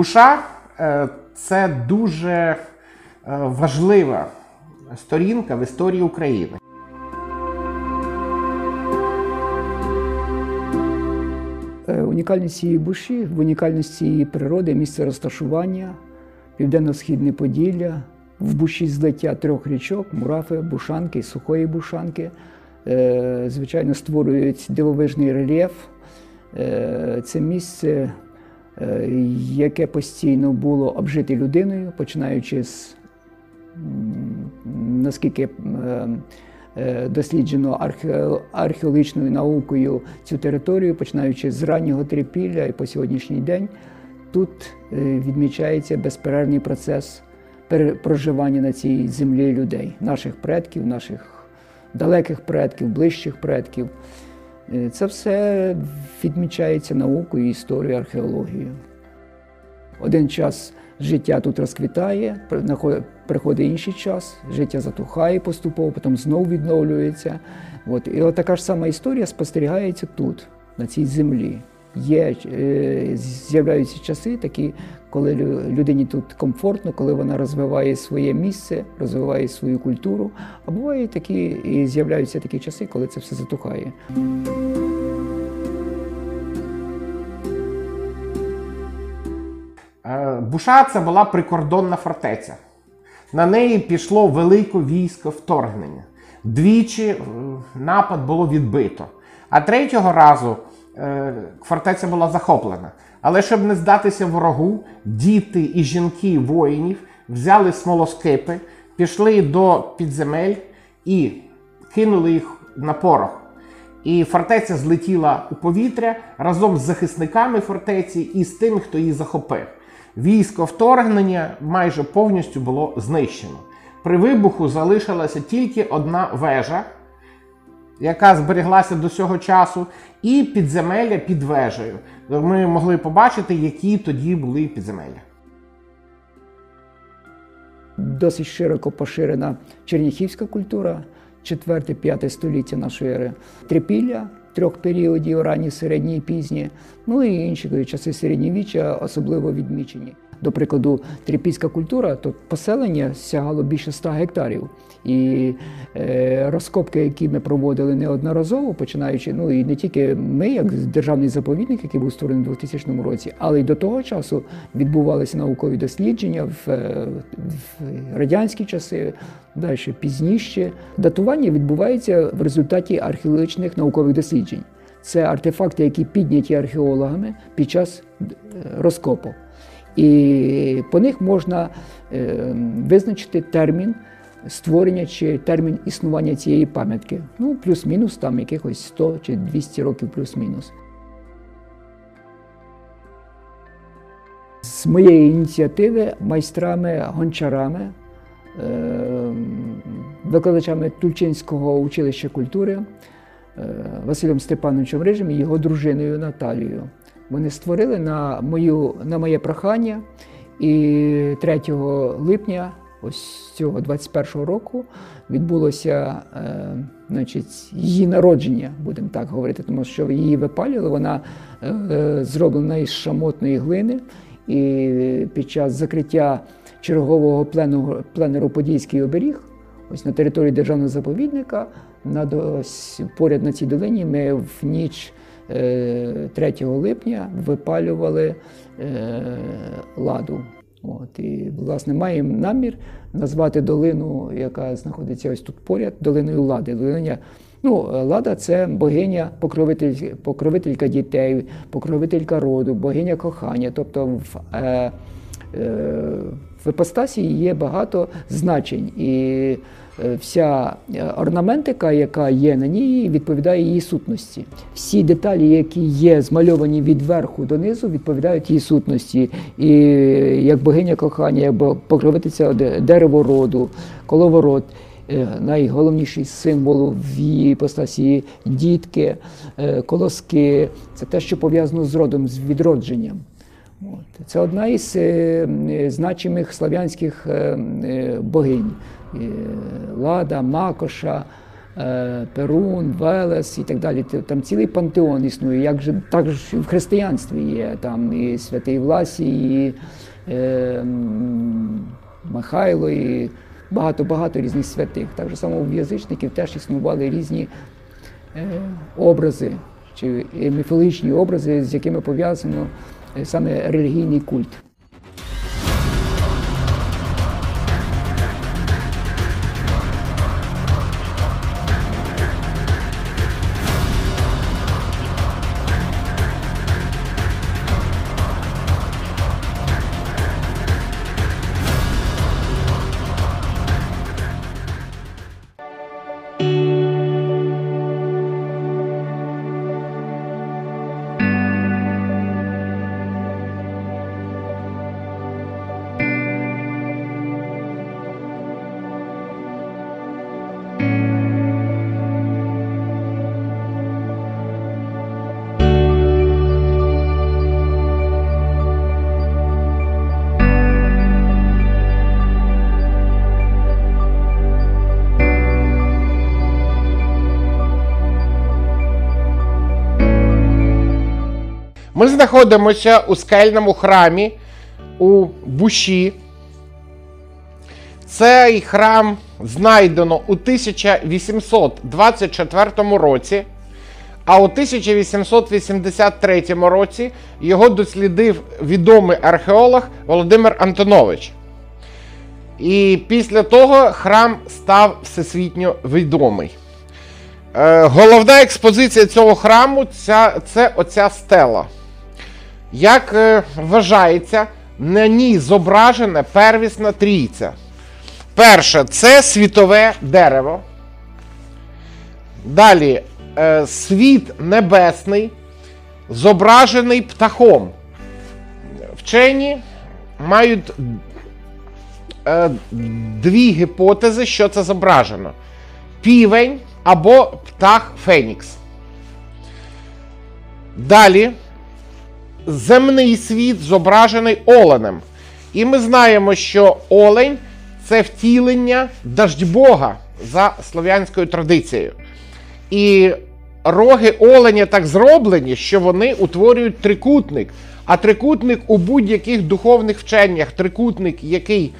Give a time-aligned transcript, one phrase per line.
[0.00, 0.38] Буша
[0.78, 2.56] е, це дуже е,
[3.26, 4.26] важлива
[4.96, 6.52] сторінка в історії України.
[11.88, 15.94] Е, Унікальність цієї буші, в унікальності її природи, місце розташування,
[16.56, 18.02] південно-східне Поділля,
[18.38, 22.30] в буші злиття трьох річок Мурафи, Бушанки Сухої Бушанки.
[23.46, 25.72] Звичайно, створюють дивовижний рельєф.
[27.24, 28.10] Це місце,
[29.54, 32.96] яке постійно було обжите людиною, починаючи з
[34.76, 36.08] наскільки е,
[36.76, 43.68] е, досліджено архе- археологічною наукою цю територію, починаючи з раннього трипілля і по сьогоднішній день,
[44.32, 44.48] тут
[44.92, 47.22] е, відмічається безперервний процес
[48.02, 51.44] проживання на цій землі людей, наших предків, наших
[51.94, 53.88] далеких предків, ближчих предків.
[54.72, 55.76] Е, Це все
[56.24, 58.76] відмічається наукою, історією, археологією.
[60.00, 62.40] Один час життя тут розквітає,
[63.26, 67.40] приходить інший час, життя затухає поступово, потім знову відновлюється.
[67.86, 68.08] От.
[68.08, 70.48] І от така ж сама історія спостерігається тут,
[70.78, 71.58] на цій землі.
[71.94, 74.72] Є, е, з'являються часи такі,
[75.10, 80.30] коли лю- людині тут комфортно, коли вона розвиває своє місце, розвиває свою культуру.
[80.66, 83.92] А бувають такі, і з'являються такі часи, коли це все затухає.
[90.06, 92.54] Е, Буша це була прикордонна фортеця.
[93.32, 96.02] На неї пішло велике військо вторгнення.
[96.44, 97.16] Двічі е,
[97.74, 99.04] напад було відбито.
[99.50, 100.56] А третього разу
[101.62, 102.90] фортеця була захоплена.
[103.22, 108.60] Але щоб не здатися ворогу, діти і жінки воїнів взяли смолоскипи,
[108.96, 110.54] пішли до підземель
[111.04, 111.32] і
[111.94, 113.40] кинули їх на порох.
[114.04, 119.66] І фортеця злетіла у повітря разом з захисниками фортеці і з тим, хто її захопив.
[120.16, 123.58] Військо вторгнення майже повністю було знищено.
[124.02, 126.84] При вибуху залишилася тільки одна вежа,
[128.00, 129.86] яка зберіглася до цього часу,
[130.22, 131.98] і підземелля під вежею.
[132.28, 135.20] Ми могли побачити, які тоді були підземелля.
[138.00, 141.04] досить широко поширена черніхівська культура,
[141.44, 143.32] 4-5 століття нашої ери,
[143.68, 146.70] трипілля трьох періодів, ранні, середні і пізні,
[147.06, 150.14] ну і інші часи середньовіччя особливо відмічені.
[150.42, 154.70] До прикладу, трипільська культура, то поселення сягало більше 100 гектарів.
[155.04, 155.52] І
[155.96, 161.84] е, розкопки, які ми проводили неодноразово, починаючи, ну і не тільки ми, як державний заповідник,
[161.84, 164.42] який був створений у 2000 році, але й до того часу
[164.74, 167.06] відбувалися наукові дослідження в, е,
[167.38, 169.12] в радянські часи,
[169.54, 170.72] далі пізніше.
[170.98, 174.62] Датування відбувається в результаті археологічних наукових досліджень.
[175.02, 178.24] Це артефакти, які підняті археологами під час е,
[178.78, 179.34] розкопу.
[179.96, 181.68] І по них можна
[182.12, 182.54] е,
[182.88, 183.94] визначити термін
[184.48, 187.22] створення чи термін існування цієї пам'ятки.
[187.38, 190.72] Ну, плюс-мінус, там якихось 100 чи 200 років плюс-мінус.
[194.62, 197.90] З моєї ініціативи майстрами, гончарами,
[198.64, 199.34] е,
[200.24, 202.78] викладачами Тульчинського училища культури
[203.58, 203.62] е,
[204.06, 206.82] Василем Степановичем Рижем і його дружиною Наталією.
[207.30, 210.02] Вони створили на, мою, на моє прохання,
[210.60, 211.60] і 3
[212.18, 212.72] липня
[213.02, 214.84] ось цього 21-го року
[215.30, 216.76] відбулося е,
[217.08, 221.20] значить, її народження, будемо так говорити, тому що її випалювали, вона
[221.62, 224.00] е, зроблена із шамотної глини.
[224.46, 226.40] І під час закриття
[226.80, 229.40] чергового плену, пленеру Подільський оберіг,
[229.90, 231.66] ось на території державного заповідника,
[232.04, 235.12] над, ось, поряд на цій долині ми в ніч
[235.50, 238.34] е, 3 липня випалювали
[238.80, 239.22] е,
[239.96, 240.40] ладу.
[240.82, 242.78] От, і, власне, маємо намір
[243.12, 246.74] назвати долину, яка знаходиться ось тут поряд, долиною Лади.
[246.74, 247.18] Долиня,
[247.62, 253.72] ну, Лада це богиня, покровитель, покровителька дітей, покровителька роду, богиня кохання.
[253.74, 254.92] Тобто в, е,
[255.54, 255.72] е,
[256.64, 258.88] в іпостасі є багато значень.
[258.96, 259.56] І
[260.20, 264.44] вся е, орнаментика, яка є на ній, відповідає її сутності.
[264.74, 269.30] Всі деталі, які є змальовані від верху до низу, відповідають її сутності.
[269.58, 269.68] І
[270.44, 273.68] як богиня кохання, як бо- покровительця де- деревороду,
[274.06, 274.64] коловорот.
[275.10, 279.16] е, Найголовніший символ в її постасі дітки,
[279.58, 283.16] е, колоски це те, що пов'язано з родом, з відродженням.
[284.26, 287.32] Це одна із е, е, значимих слав'янських е,
[287.84, 288.99] е, богинь: Е,
[289.96, 291.24] Лада, Макоша,
[291.78, 294.02] е, Перун, Велес і так далі.
[294.02, 295.60] Там цілий пантеон існує.
[295.60, 299.74] Як же також і в християнстві є там і святий Власій, і
[300.28, 300.84] е,
[302.24, 303.30] Михайло, і
[303.70, 305.08] багато-багато різних святих.
[305.14, 307.48] Так само в язичників теж існували різні
[308.36, 308.46] е,
[308.96, 309.52] образи
[309.94, 312.66] чи е, міфологічні образи, з якими пов'язано
[313.18, 314.69] е, саме релігійний культ.
[372.00, 374.32] Ми знаходимося у скельному храмі
[374.98, 376.12] у Буші.
[378.06, 383.44] Цей храм знайдено у 1824 році,
[384.24, 391.32] а у 1883 році його дослідив відомий археолог Володимир Антонович.
[392.58, 396.50] І після того храм став всесвітньо відомий.
[397.56, 399.86] Е, головна експозиція цього храму
[400.54, 401.64] це оця стела.
[402.72, 404.46] Як е, вважається,
[404.78, 407.52] на ній зображена первісна трійця.
[408.34, 410.60] Перше це світове дерево.
[412.44, 413.02] Далі
[413.38, 415.30] е, світ небесний,
[416.08, 417.70] зображений птахом.
[418.96, 419.58] Вчені
[420.28, 420.72] мають
[422.26, 422.50] е,
[423.22, 425.32] дві гіпотези, що це зображено:
[426.00, 428.48] півень або птах Фенікс.
[430.76, 431.30] Далі
[432.46, 435.00] земний світ зображений оленем.
[435.52, 437.38] І ми знаємо, що олень
[437.84, 439.96] це втілення Даждьбога
[440.32, 441.92] за слов'янською традицією.
[442.70, 443.10] І
[443.64, 447.48] роги оленя так зроблені, що вони утворюють трикутник.
[447.84, 451.72] А трикутник у будь-яких духовних вченнях, трикутник, який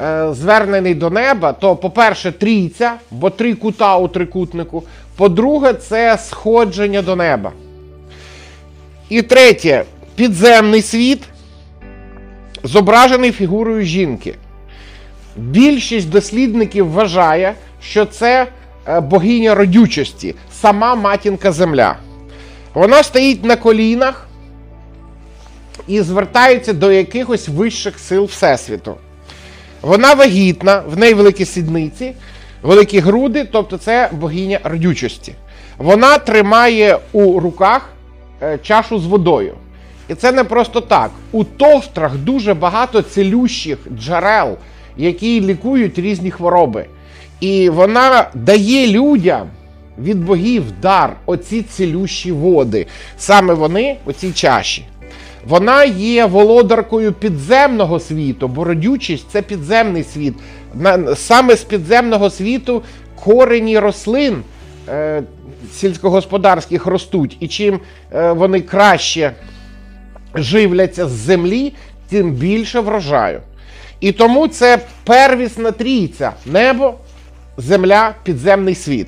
[0.00, 4.82] е, звернений до неба, то, по-перше, трійця, бо три кута у трикутнику.
[5.16, 7.52] По-друге, це сходження до неба.
[9.08, 9.84] І третє,
[10.20, 11.22] підземний світ
[12.62, 14.34] зображений фігурою жінки.
[15.36, 18.46] Більшість дослідників вважає, що це
[18.88, 21.96] е, богиня родючості, сама матінка Земля.
[22.74, 24.28] Вона стоїть на колінах
[25.88, 28.94] і звертається до якихось вищих сил Всесвіту.
[29.82, 32.12] Вона вагітна, в неї великі сідниці,
[32.62, 35.34] великі груди, тобто це богиня родючості.
[35.78, 37.88] Вона тримає у руках
[38.42, 39.56] е, чашу з водою.
[40.10, 41.10] І це не просто так.
[41.32, 44.56] У товстрах дуже багато цілющих джерел,
[44.96, 46.86] які лікують різні хвороби.
[47.40, 49.48] І вона дає людям
[49.98, 52.86] від богів дар оці цілющі води.
[53.18, 54.84] Саме вони оці чаші.
[55.46, 60.34] Вона є володаркою підземного світу, бо родючість це підземний світ.
[61.14, 62.82] Саме з підземного світу
[63.24, 64.42] корені рослин
[64.88, 65.22] е,
[65.72, 67.36] сільськогосподарських ростуть.
[67.40, 67.80] І чим
[68.12, 69.32] е, вони краще
[70.34, 71.72] живляться з землі,
[72.08, 73.40] тим більше врожаю.
[74.00, 76.94] І тому це первісна трійця небо,
[77.56, 79.06] земля, підземний світ.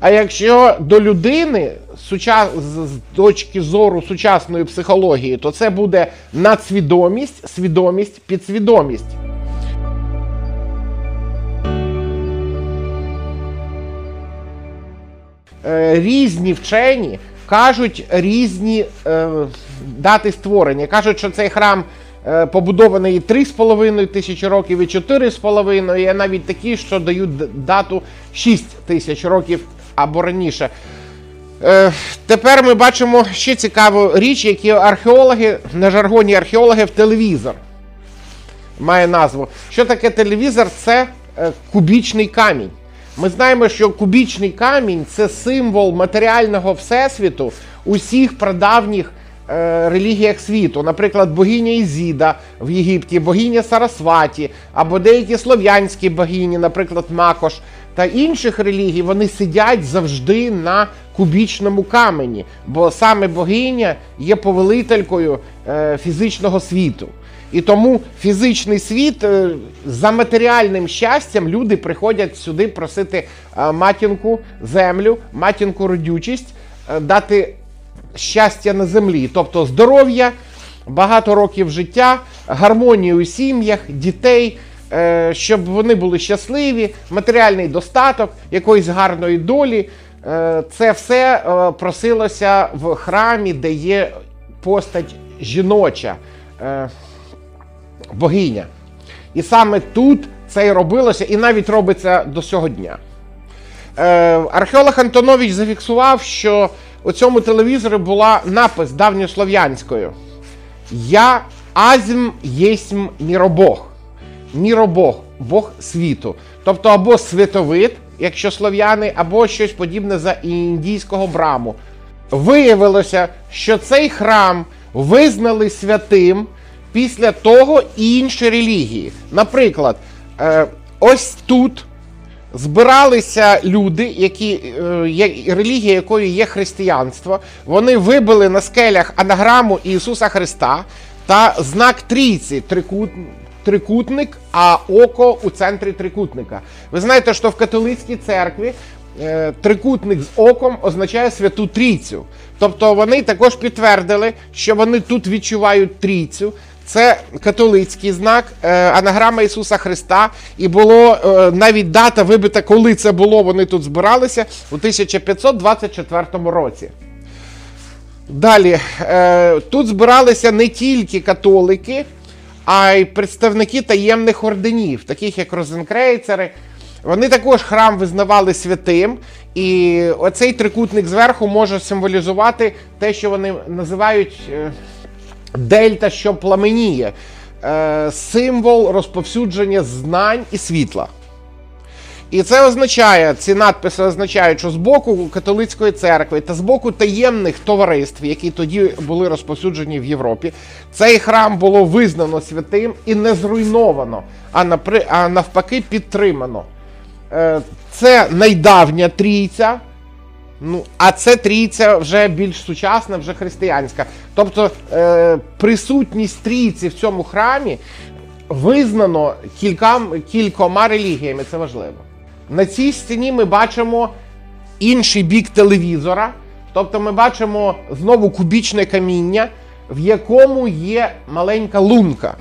[0.00, 1.72] А якщо до людини
[2.10, 9.04] з точки зору сучасної психології, то це буде надсвідомість, свідомість, підсвідомість.
[15.66, 19.28] Е, різні вчені кажуть різні е,
[19.98, 20.86] дати створення.
[20.86, 21.84] Кажуть, що цей храм
[22.26, 28.02] е, побудований 3,5 тисячі років, і 4,5, і навіть такі, що дають дату
[28.34, 29.60] 6 тисяч років
[29.94, 30.68] або раніше.
[31.62, 31.92] Е,
[32.26, 37.54] тепер ми бачимо ще цікаву річ, які археологи на жаргоні археологів телевізор
[38.80, 39.48] має назву.
[39.70, 40.66] Що таке телевізор?
[40.84, 41.06] Це
[41.38, 42.70] е, кубічний камінь.
[43.16, 47.52] Ми знаємо, що кубічний камінь це символ матеріального всесвіту
[47.84, 49.12] усіх прадавніх
[49.48, 50.82] релігіях світу.
[50.82, 57.54] Наприклад, богиня Ізіда в Єгипті, богиня Сарасваті, або деякі слов'янські богині, наприклад, Макош
[57.94, 60.86] та інших релігій, вони сидять завжди на
[61.16, 67.08] кубічному камені, бо саме богиня є повелителькою е, фізичного світу.
[67.52, 69.50] І тому фізичний світ е,
[69.86, 76.54] за матеріальним щастям люди приходять сюди просити е, матінку землю, матінку родючість,
[76.96, 77.54] е, дати
[78.14, 80.32] щастя на землі, тобто здоров'я,
[80.86, 84.58] багато років життя, гармонію у сім'ях, дітей,
[84.92, 89.88] е, щоб вони були щасливі, матеріальний достаток, якоїсь гарної долі.
[90.26, 94.12] Е, Це все е, просилося в храмі, де є
[94.62, 96.16] постать жіноча.
[98.12, 98.66] богиня.
[99.34, 102.98] І саме тут це і робилося, і навіть робиться до сього дня.
[103.98, 104.04] Е,
[104.52, 106.70] археолог Антонович зафіксував, що
[107.04, 110.12] у цьому телевізорі була напис давньослов'янською:
[110.90, 111.40] Я
[111.74, 113.86] азм єсмь міробог.
[114.54, 116.34] Міробог, Бог світу.
[116.64, 121.74] Тобто або світовид, якщо слов'яни, або щось подібне за індійського браму.
[122.30, 126.46] Виявилося, що цей храм визнали святим
[126.92, 129.12] після того і інші релігії.
[129.32, 129.96] Наприклад,
[130.40, 130.66] е,
[131.00, 131.84] ось тут
[132.54, 137.40] збиралися люди, які е, є, релігія якої є християнство.
[137.64, 140.84] Вони вибили на скелях анаграму Ісуса Христа
[141.26, 143.10] та знак трійці трикут,
[143.64, 146.60] трикутник, а око у центрі трикутника.
[146.90, 148.72] Ви знаєте, що в католицькій церкві
[149.20, 152.24] е, трикутник з оком означає святу трійцю.
[152.58, 156.52] Тобто вони також підтвердили, що вони тут відчувають трійцю.
[156.86, 163.12] Це католицький знак, е, анаграма Ісуса Христа, і було е, навіть дата вибита, коли це
[163.12, 163.42] було.
[163.42, 166.90] Вони тут збиралися у 1524 році.
[168.28, 172.04] Далі е, тут збиралися не тільки католики,
[172.64, 176.50] а й представники таємних орденів, таких як розенкрейцери.
[177.02, 179.18] Вони також храм визнавали святим,
[179.54, 184.40] і оцей трикутник зверху може символізувати те, що вони називають
[185.58, 187.12] дельта, що пламеніє,
[187.64, 191.06] е, символ розповсюдження знань і світла.
[192.30, 197.58] І це означає, ці надписи означають, що з боку католицької церкви та з боку таємних
[197.58, 200.52] товариств, які тоді були розповсюджені в Європі,
[200.92, 206.64] цей храм було визнано святим і не зруйновано, а, навпаки підтримано.
[207.32, 209.80] Е, Це найдавня трійця.
[210.66, 214.06] Ну, а це трійця вже більш сучасна, вже християнська.
[214.34, 217.78] Тобто е, присутність трійці в цьому храмі
[218.48, 221.94] визнано кількам, кількома релігіями, це важливо.
[222.50, 224.08] На цій стіні ми бачимо
[224.78, 226.32] інший бік телевізора,
[226.72, 229.48] тобто ми бачимо знову кубічне каміння,
[229.90, 232.34] в якому є маленька лунка.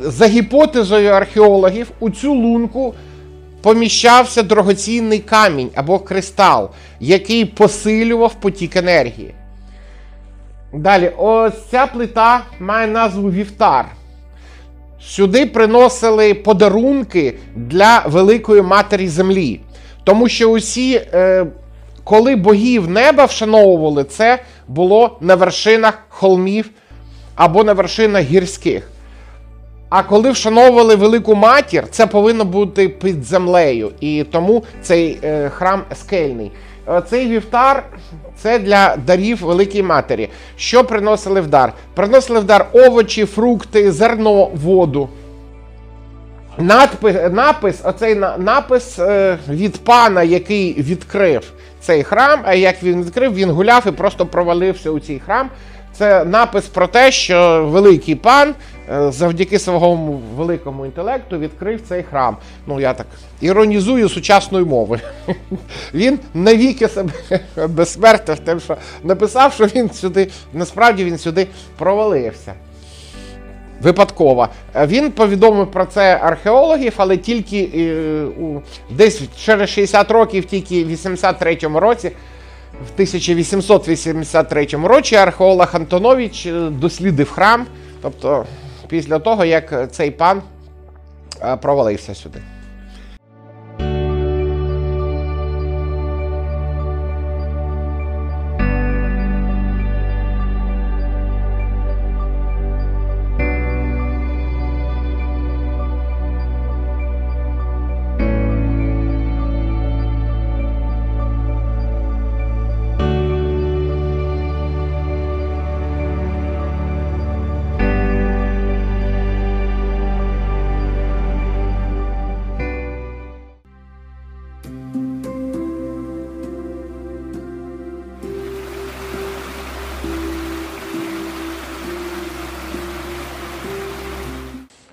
[0.00, 2.94] За гіпотезою археологів, у цю лунку
[3.62, 9.34] поміщався дорогоцінний камінь або кристал, який посилював потік енергії.
[10.72, 13.86] Далі, ось ця плита має назву Вівтар.
[15.02, 19.60] Сюди приносили подарунки для Великої Матері Землі.
[20.04, 21.46] Тому що усі, е,
[22.04, 24.38] коли богів неба вшановували, це
[24.68, 26.70] було на вершинах холмів
[27.34, 28.90] або на вершинах гірських.
[29.88, 33.90] А коли вшановували велику матір, це повинно бути під землею.
[34.00, 36.52] І тому цей е, храм скельний.
[36.88, 37.84] Е, Цей вівтар
[38.36, 40.28] це для дарів Великій Матері.
[40.56, 41.72] Що приносили в дар?
[41.94, 45.08] Приносили в дар овочі, фрукти, зерно, воду.
[46.58, 52.40] Надпис, напис, оцей напис е, від пана, який відкрив цей храм.
[52.44, 55.50] А як він відкрив, він гуляв і просто провалився у цей храм.
[55.98, 58.54] Це напис про те, що великий пан
[58.90, 62.36] е, завдяки своєму великому інтелекту відкрив цей храм.
[62.66, 63.06] Ну я так
[63.40, 65.00] іронізую сучасною мовою.
[65.94, 67.12] Він навіки себе
[67.68, 71.46] безсмертив тим, що написав, що він сюди, насправді він сюди
[71.78, 72.54] провалився.
[73.82, 74.48] Випадково.
[74.74, 78.26] Е, Він повідомив про це археологів, але тільки е,
[78.90, 82.12] десь через 60 років, тільки в 83-му році,
[82.86, 87.66] в 1883 році археолог Антонович е, дослідив храм
[88.02, 88.46] Тобто,
[88.88, 90.42] після того, як цей пан
[91.42, 92.38] е, провалився сюди.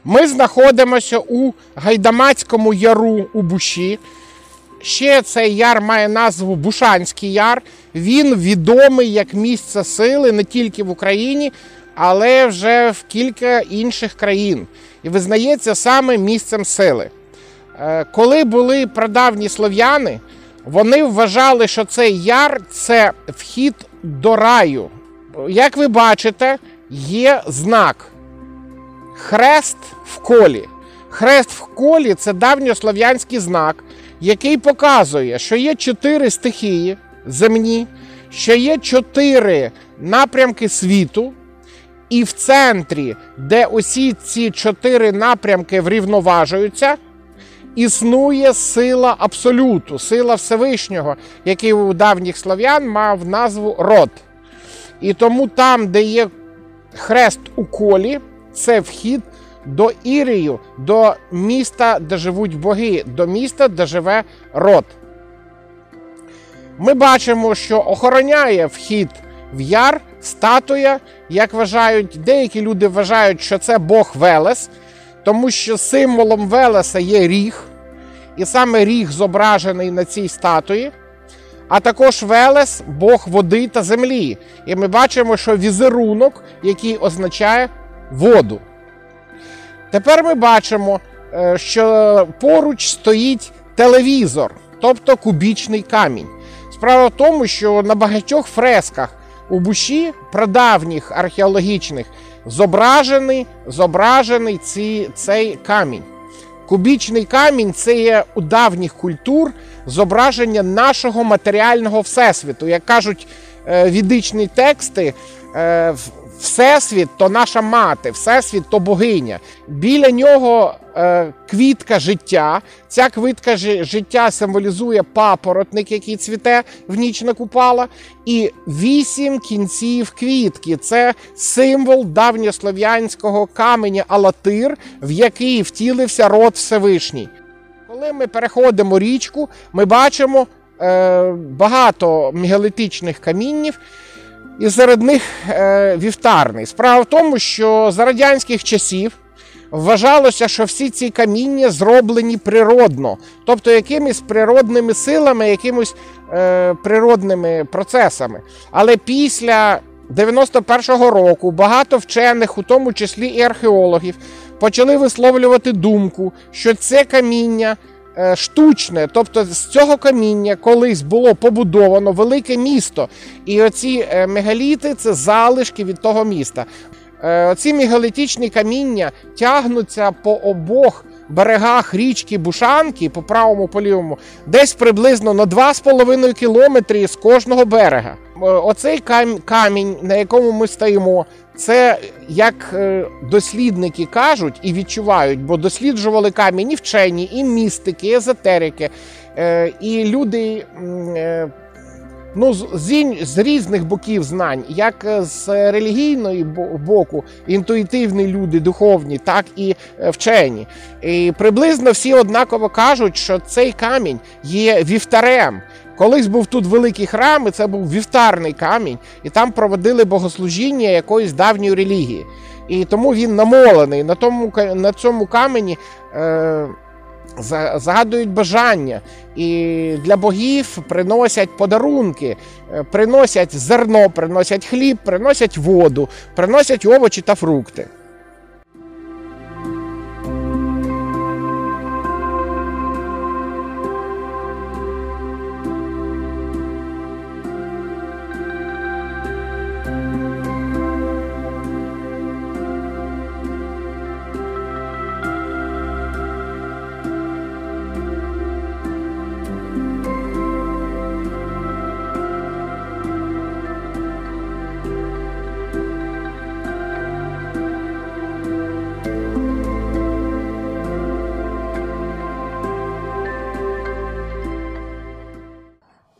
[0.05, 3.99] Ми знаходимося у Гайдамацькому яру у Буші.
[4.81, 7.61] Ще цей яр має назву Бушанський яр.
[7.95, 11.51] Він відомий як місце сили не тільки в Україні,
[11.95, 14.67] але вже в кілька інших країн.
[15.03, 17.09] І визнається саме місцем сили.
[17.79, 20.19] Е, Коли були прадавні слов'яни,
[20.65, 24.89] вони вважали, що цей яр це вхід до раю.
[25.49, 26.57] Як ви бачите,
[26.89, 28.11] є знак.
[29.17, 30.67] Хрест в колі.
[31.09, 33.83] Хрест в колі це давньослов'янський знак,
[34.21, 37.87] який показує, що є чотири стихії земні,
[38.29, 41.33] що є чотири напрямки світу,
[42.09, 46.95] і в центрі, де усі ці чотири напрямки врівноважуються,
[47.75, 54.09] існує сила абсолюту, сила Всевишнього, який у давніх слов'ян мав назву род.
[55.01, 56.27] І тому там, де є
[56.93, 58.19] хрест у колі,
[58.55, 59.21] це вхід
[59.65, 64.85] до Ірію, до міста, де живуть боги, до міста, де живе род.
[66.77, 69.09] Ми бачимо, що охороняє вхід
[69.53, 74.69] в яр статуя, як вважають, деякі люди вважають, що це Бог Велес,
[75.23, 77.63] тому що символом Велеса є ріг,
[78.37, 80.91] і саме ріг зображений на цій статуї.
[81.67, 84.37] А також Велес Бог води та землі.
[84.65, 87.69] І ми бачимо, що візерунок, який означає
[88.11, 88.59] воду.
[89.91, 90.99] Тепер ми бачимо,
[91.33, 96.27] е, що поруч стоїть телевізор, тобто кубічний камінь.
[96.73, 99.15] Справа в тому, що на багатьох фресках
[99.49, 102.05] у буші прадавніх археологічних
[102.45, 106.03] зображений, зображений ці, цей камінь.
[106.67, 109.51] Кубічний камінь це є у давніх культур
[109.85, 112.67] зображення нашого матеріального всесвіту.
[112.67, 113.27] Як кажуть
[113.67, 115.13] е, відичні тексти,
[115.55, 115.93] е,
[116.45, 119.39] Всесвіт то наша мати, Всесвіт то богиня.
[119.67, 122.61] Біля нього е, квітка життя.
[122.87, 127.87] Ця квітка жи- життя символізує папоротник, який цвіте в ніч на купала.
[128.25, 137.29] І вісім кінців квітки це символ давньослов'янського каменя Алатир, в який втілився род Всевишній.
[137.87, 140.47] Коли ми переходимо річку, ми бачимо
[140.81, 143.79] е, багато мегалітичних каміннів,
[144.59, 146.65] і серед них е, вівтарний.
[146.65, 149.11] Справа в тому, що за радянських часів
[149.71, 155.95] вважалося, що всі ці каміння зроблені природно, тобто якимись природними силами, якимось
[156.33, 158.41] е, природними процесами.
[158.71, 164.15] Але після 91-го року багато вчених, у тому числі і археологів,
[164.59, 167.77] почали висловлювати думку, що це каміння
[168.35, 173.09] штучне, тобто з цього каміння колись було побудовано велике місто,
[173.45, 176.65] і оці е, мегаліти це залишки від того міста.
[177.23, 184.73] Е, Оці мегалітичні каміння тягнуться по обох берегах річки Бушанки, по правому по лівому, десь
[184.73, 188.15] приблизно на 2,5 кілометри з кожного берега.
[188.35, 189.03] Е, Оцей
[189.45, 191.97] камінь, на якому ми стоїмо, це
[192.29, 198.89] як е, дослідники кажуть і відчувають, бо досліджували камінь і вчені, і містики, і езотерики,
[199.37, 200.65] е, і люди.
[202.35, 202.67] Ну, з,
[203.21, 206.43] з, різних боків знань, як е, з релігійної
[206.85, 210.67] боку, інтуїтивні люди, духовні, так і е, вчені.
[211.01, 215.61] І приблизно всі однаково кажуть, що цей камінь є вівтарем.
[215.97, 221.33] Колись був тут великий храм, і це був вівтарний камінь, і там проводили богослужіння якоїсь
[221.33, 222.25] давньої релігії.
[222.67, 224.03] І тому він намолений.
[224.03, 225.77] На, тому, на цьому камені
[226.15, 226.67] е,
[227.75, 229.01] загадують бажання.
[229.35, 232.37] І для богів приносять подарунки,
[232.73, 237.87] е, приносять зерно, приносять хліб, приносять воду, приносять овочі та фрукти.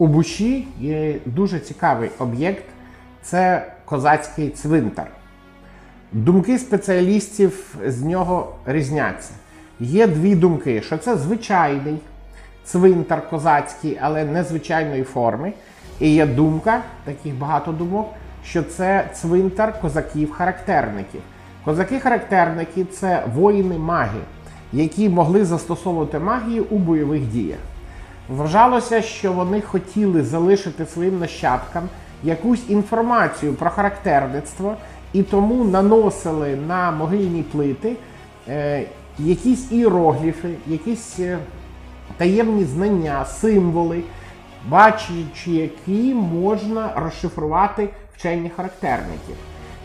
[0.05, 2.63] У Буші є дуже цікавий об'єкт
[3.21, 5.07] це козацький цвинтар.
[6.11, 9.33] Думки спеціалістів з нього різняться.
[9.79, 11.97] Є дві думки: що це звичайний
[12.63, 15.53] цвинтар козацький, але незвичайної форми.
[15.99, 18.09] І є думка, таких багато думок,
[18.43, 21.21] що це цвинтар козаків-характерників.
[21.63, 24.21] Козаки-характерники це воїни-маги,
[24.73, 27.59] які могли застосовувати магію у бойових діях.
[28.29, 31.89] Вважалося, що вони хотіли залишити своїм нащадкам
[32.23, 34.75] якусь інформацію про характерництво
[35.13, 37.95] і тому наносили на могильні плити
[38.49, 38.83] е,
[39.19, 41.37] якісь іерогліфи, якісь е,
[42.17, 44.03] таємні знання, символи,
[44.67, 49.35] бачачи, які можна розшифрувати вчені характерників.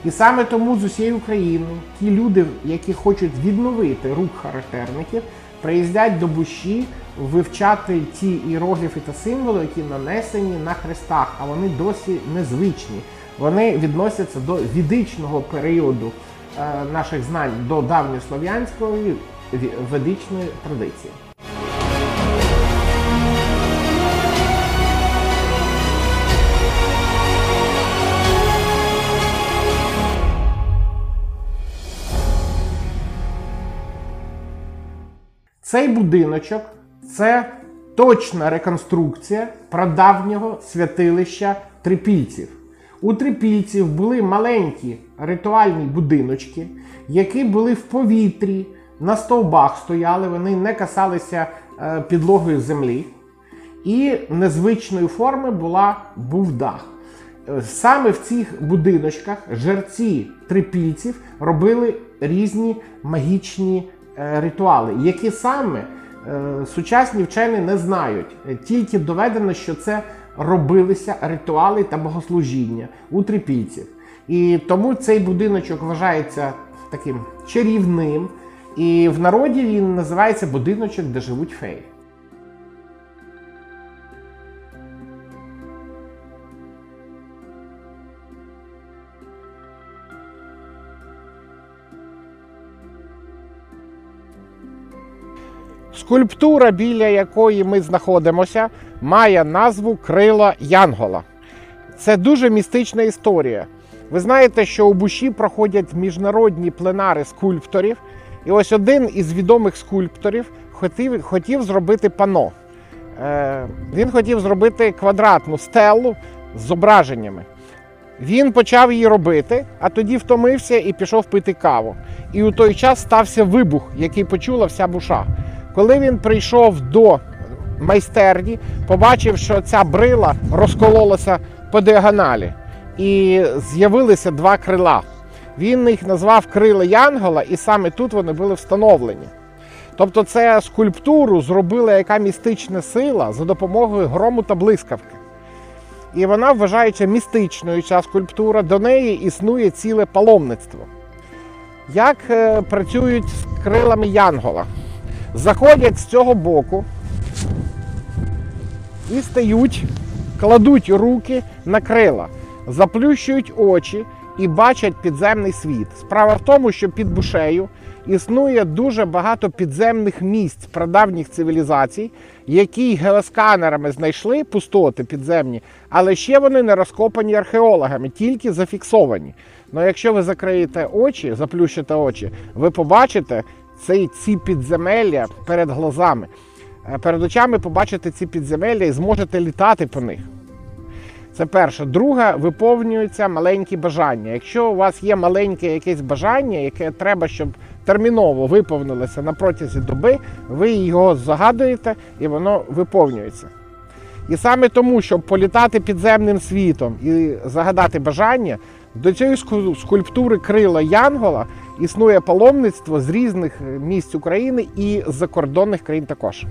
[0.05, 1.67] І саме тому з усієї України
[1.99, 5.23] ті люди, які хочуть відновити рух характерників,
[5.61, 6.85] приїздять до Буші
[7.21, 13.01] вивчати ті іерогліфи та символи, які нанесені на хрестах, а вони досі незвичні.
[13.39, 16.13] Вони відносяться до відичного періоду
[16.59, 19.15] е, наших знань до давньослов'янської
[19.91, 21.13] ведичної традиції.
[35.63, 36.63] Цей будиночок
[37.17, 37.53] це
[37.95, 42.49] точна реконструкція прадавнього святилища трипільців.
[43.03, 46.67] У трипільців були маленькі ритуальні будиночки,
[47.09, 48.67] які були в повітрі,
[49.01, 51.47] на стовбах стояли, вони не касалися
[51.81, 53.07] е, підлогою землі.
[53.85, 56.87] І незвичної форми була, був дах.
[57.49, 65.85] Е, Саме в цих будиночках жерці трипільців робили різні магічні е, ритуали, які саме
[66.75, 68.27] сучасні вчені не знають.
[68.49, 70.03] Е, Тільки доведено, що це
[70.37, 73.87] робилися ритуали та богослужіння у трипільців.
[74.29, 76.53] І тому цей будиночок вважається
[76.91, 78.29] таким чарівним.
[78.77, 81.83] І в народі він називається будиночок, де живуть феї.
[96.01, 98.69] Скульптура, біля якої ми знаходимося,
[99.01, 101.23] має назву Крила Янгола.
[101.99, 103.67] Це дуже містична історія.
[104.11, 107.97] Ви знаєте, що у Буші проходять міжнародні пленари скульпторів,
[108.47, 112.53] і ось один із відомих скульпторів хотів, хотів зробити пано.
[113.23, 116.17] Е, він хотів зробити квадратну стелу
[116.57, 117.45] з зображеннями.
[118.21, 121.97] Він почав її робити, а тоді втомився і пішов пити каву.
[122.33, 125.27] І у той час стався вибух, який почула вся буша.
[125.75, 127.21] Коли він прийшов до
[127.81, 131.39] майстерні, побачив, що ця брила розкололася
[131.73, 132.53] по діагоналі,
[132.99, 135.03] і з'явилися два крила.
[135.59, 139.27] Він їх назвав крила Янгола, і саме тут вони були встановлені.
[139.97, 145.17] Тобто, це скульптуру зробила яка містична сила за допомогою грому та блискавки.
[146.15, 150.81] І вона вважається містичною ця скульптура, до неї існує ціле паломництво.
[151.95, 154.65] Як е, працюють з крилами Янгола?
[155.35, 156.85] Заходять з цього боку
[159.11, 159.85] і стають,
[160.41, 162.29] кладуть руки на крила,
[162.69, 164.05] заплющують очі
[164.39, 165.87] і бачать підземний світ.
[166.01, 167.69] Справа в тому, що під бушею
[168.07, 172.11] існує дуже багато підземних місць прадавніх цивілізацій,
[172.47, 179.35] які геосканерами знайшли пустоти підземні, але ще вони не розкопані археологами, тільки зафіксовані.
[179.73, 183.43] Ну якщо ви закриєте очі, заплющите очі, ви побачите
[183.87, 186.27] ці, ці підземелля перед глазами.
[186.89, 190.21] Е, Перед очами побачите ці підземелля і зможете літати по них.
[191.33, 191.85] Це перше.
[191.85, 194.33] Друге, виповнюються маленькі бажання.
[194.33, 197.49] Якщо у вас є маленьке якесь бажання, яке треба, щоб
[197.85, 203.47] терміново виповнилося на протязі доби, ви його загадуєте і воно виповнюється.
[204.29, 208.59] І саме тому, щоб політати підземним світом і загадати бажання,
[208.95, 209.37] до цієї
[209.77, 211.47] скульптури крила Янгола
[211.81, 216.45] існує паломництво з різних е, місць України і з закордонних країн також.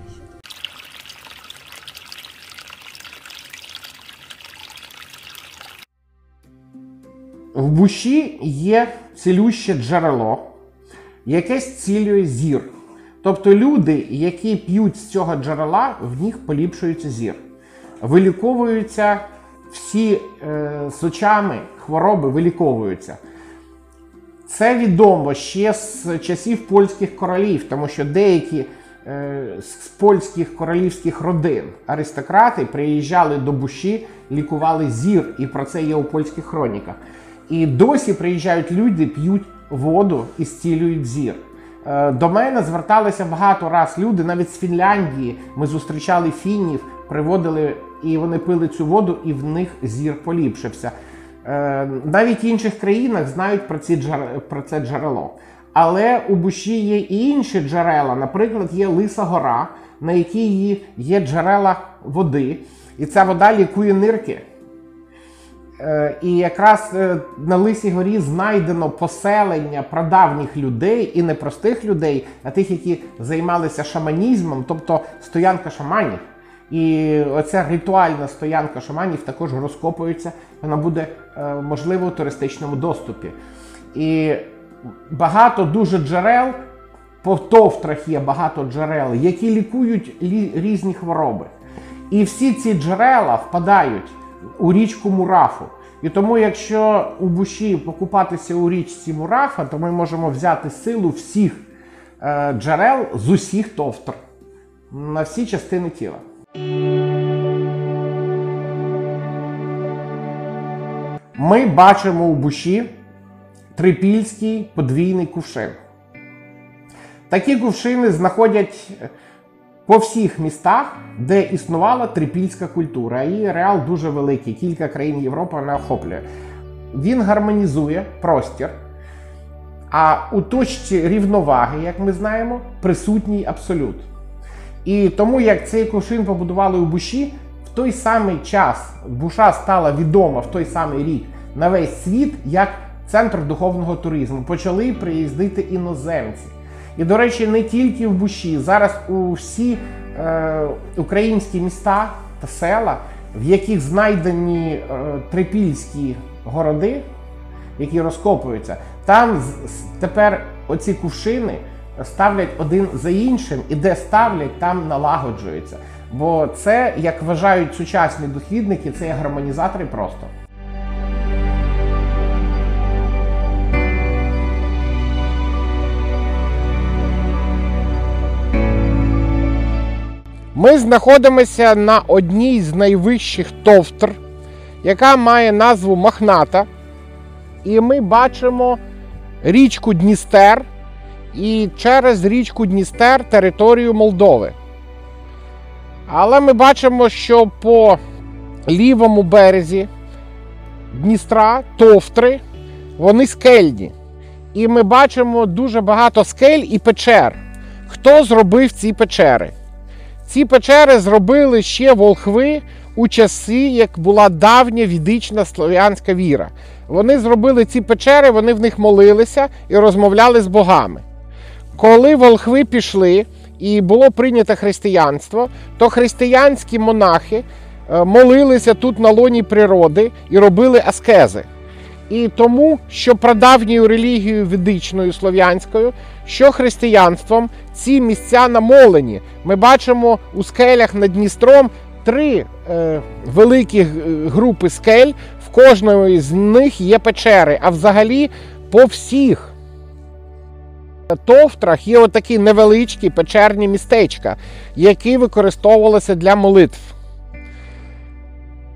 [7.53, 10.37] В буші є цілюще джерело,
[11.25, 12.61] яке зцілює зір.
[13.23, 17.35] Тобто люди, які п'ють з цього джерела, в них поліпшується зір.
[18.01, 19.19] Виліковуються
[19.71, 23.17] всі е, з очами хвороби виліковуються.
[24.47, 28.65] Це відомо ще з часів польських королів, тому що деякі
[29.07, 35.95] е, з польських королівських родин аристократи приїжджали до Буші, лікували зір, і про це є
[35.95, 36.95] у польських хроніках.
[37.49, 41.33] І досі приїжджають люди, п'ють воду і зцілюють зір.
[41.87, 45.35] Е, До мене зверталися багато раз люди, навіть з Фінляндії.
[45.55, 50.91] Ми зустрічали фіннів, приводили і вони пили цю воду, і в них зір поліпшився.
[51.45, 54.41] Е, Навіть в інших країнах знають про, ці джер...
[54.49, 55.33] про це джерело.
[55.73, 58.15] Але у Буші є і інші джерела.
[58.15, 59.67] Наприклад, є Лиса гора,
[60.01, 62.57] на якій є джерела води,
[62.97, 64.41] і ця вода лікує нирки.
[65.81, 72.27] Е, І якраз е, на Лисій горі знайдено поселення прадавніх людей і не простих людей,
[72.43, 76.19] а тих, які займалися шаманізмом, тобто стоянка шаманів.
[76.71, 83.31] І оця ритуальна стоянка шаманів також розкопується, вона буде е, можливо у туристичному доступі.
[83.95, 84.35] І
[85.11, 86.47] багато дуже джерел,
[87.23, 90.15] по товтрах є багато джерел, які лікують
[90.55, 91.45] різні хвороби.
[92.11, 94.11] І всі ці джерела впадають
[94.59, 95.65] у річку Мурафу.
[96.01, 101.55] І тому, якщо у буші покупатися у річці Мурафа, то ми можемо взяти силу всіх
[102.21, 104.13] е, джерел з усіх товтр
[104.91, 106.17] на всі частини тіла.
[111.35, 112.89] Ми бачимо у буші
[113.75, 115.69] трипільський подвійний кувшин.
[117.29, 118.91] Такі кувшини знаходять
[119.85, 123.23] по всіх містах, де існувала трипільська культура.
[123.23, 126.21] Її реал дуже великий, кілька країн Європи вона охоплює.
[126.95, 128.69] Він гармонізує простір,
[129.91, 133.95] а у точці рівноваги, як ми знаємо, присутній абсолют.
[134.89, 137.33] І тому як цей кувшин побудували у Буші,
[137.65, 141.23] в той самий час Буша стала відома в той самий рік
[141.55, 142.69] на весь світ як
[143.07, 144.43] центр духовного туризму.
[144.43, 146.43] Почали приїздити іноземці.
[146.97, 148.57] І, до речі, не тільки в Буші.
[148.57, 149.77] Зараз у всі
[150.19, 152.97] е, українські міста та села,
[153.35, 154.81] в яких знайдені е,
[155.31, 157.01] трипільські городи,
[157.79, 159.43] які розкопуються, там
[159.99, 161.53] тепер оці кувшини
[162.03, 165.77] ставлять один за іншим, і де ставлять, там налагоджується.
[166.11, 170.27] Бо це, як вважають сучасні дослідники, це є гармонізатори просто.
[180.55, 184.11] Ми знаходимося на одній з найвищих товтр,
[184.83, 186.65] яка має назву Мохната.
[187.63, 188.77] І ми бачимо
[189.43, 190.65] річку Дністер
[191.35, 194.51] і через річку Дністер територію Молдови.
[196.07, 197.97] Але ми бачимо, що по
[198.69, 199.87] лівому березі
[200.93, 202.39] Дністра, товтри,
[202.97, 203.91] вони скельні.
[204.53, 207.35] І ми бачимо дуже багато скель і печер.
[207.87, 209.51] Хто зробив ці печери?
[210.27, 212.61] Ці печери зробили ще волхви
[212.95, 216.49] у часи, як була давня відична слов'янська віра.
[216.87, 221.01] Вони зробили ці печери, вони в них молилися і розмовляли з богами.
[221.79, 223.25] Коли волхви пішли
[223.59, 227.43] і було прийнято християнство, то християнські монахи
[227.93, 231.43] е, молилися тут на лоні природи і робили аскези.
[232.09, 235.93] І тому, що прадавньою релігією ведичною слов'янською,
[236.25, 239.21] що християнством, ці місця намолені.
[239.43, 241.69] Ми бачимо у скелях над Дністром
[242.03, 243.87] три е, великі
[244.27, 245.11] групи скель,
[245.47, 248.29] в кожної з них є печери, а взагалі
[248.71, 249.48] по всіх
[251.15, 254.37] товтрах є отакі невеличкі печерні містечка,
[254.75, 256.79] які використовувалися для молитв.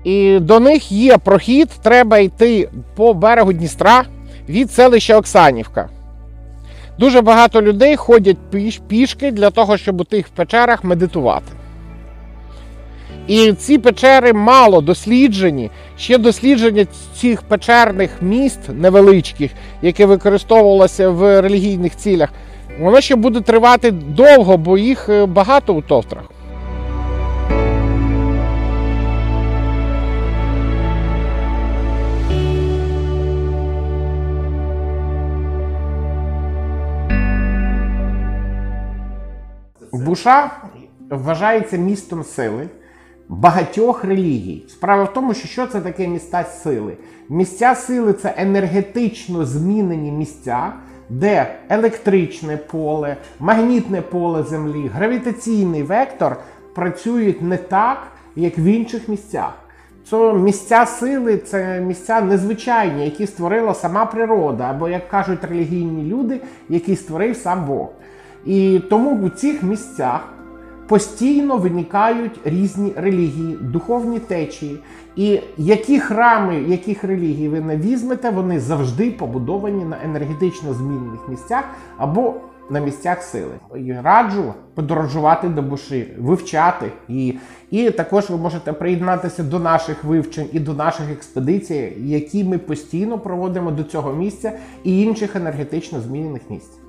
[0.04, 4.04] І до них є прохід, треба йти по берегу Дністра
[4.48, 5.88] від селища Оксанівка.
[6.98, 8.36] Дуже багато людей ходять
[8.88, 11.46] пішки для того, щоб у тих печерах медитувати.
[13.26, 15.70] І ці печери мало досліджені.
[15.98, 16.86] Ще дослідження
[17.20, 19.50] цих печерних міст невеличких,
[19.82, 22.28] які використовувалося в релігійних цілях,
[22.80, 26.24] воно ще буде тривати довго, бо їх е, багато у товтрах.
[39.92, 40.50] Буша
[41.10, 42.68] вважається містом сили
[43.34, 44.64] багатьох релігій.
[44.68, 46.96] Справа в тому, що що це таке міста сили?
[47.28, 50.72] Місця сили це енергетично змінені місця,
[51.08, 56.36] де електричне поле, магнітне поле Землі, гравітаційний вектор
[56.74, 57.98] працюють не так,
[58.36, 59.52] як в інших місцях.
[60.10, 66.40] Це місця сили це місця незвичайні, які створила сама природа, або, як кажуть релігійні люди,
[66.68, 67.88] які створив сам Бог.
[68.46, 70.28] І тому у цих місцях
[70.88, 74.78] постійно виникають різні релігії, духовні течії.
[75.16, 81.64] І які храми, яких релігій ви не візьмете, вони завжди побудовані на енергетично змінених місцях
[81.96, 82.34] або
[82.70, 83.52] на місцях сили.
[83.76, 87.34] І раджу подорожувати до Буши, вивчати і,
[87.70, 93.18] і також ви можете приєднатися до наших вивчень і до наших експедицій, які ми постійно
[93.18, 94.52] проводимо до цього місця
[94.84, 96.83] і інших енергетично змінених місць.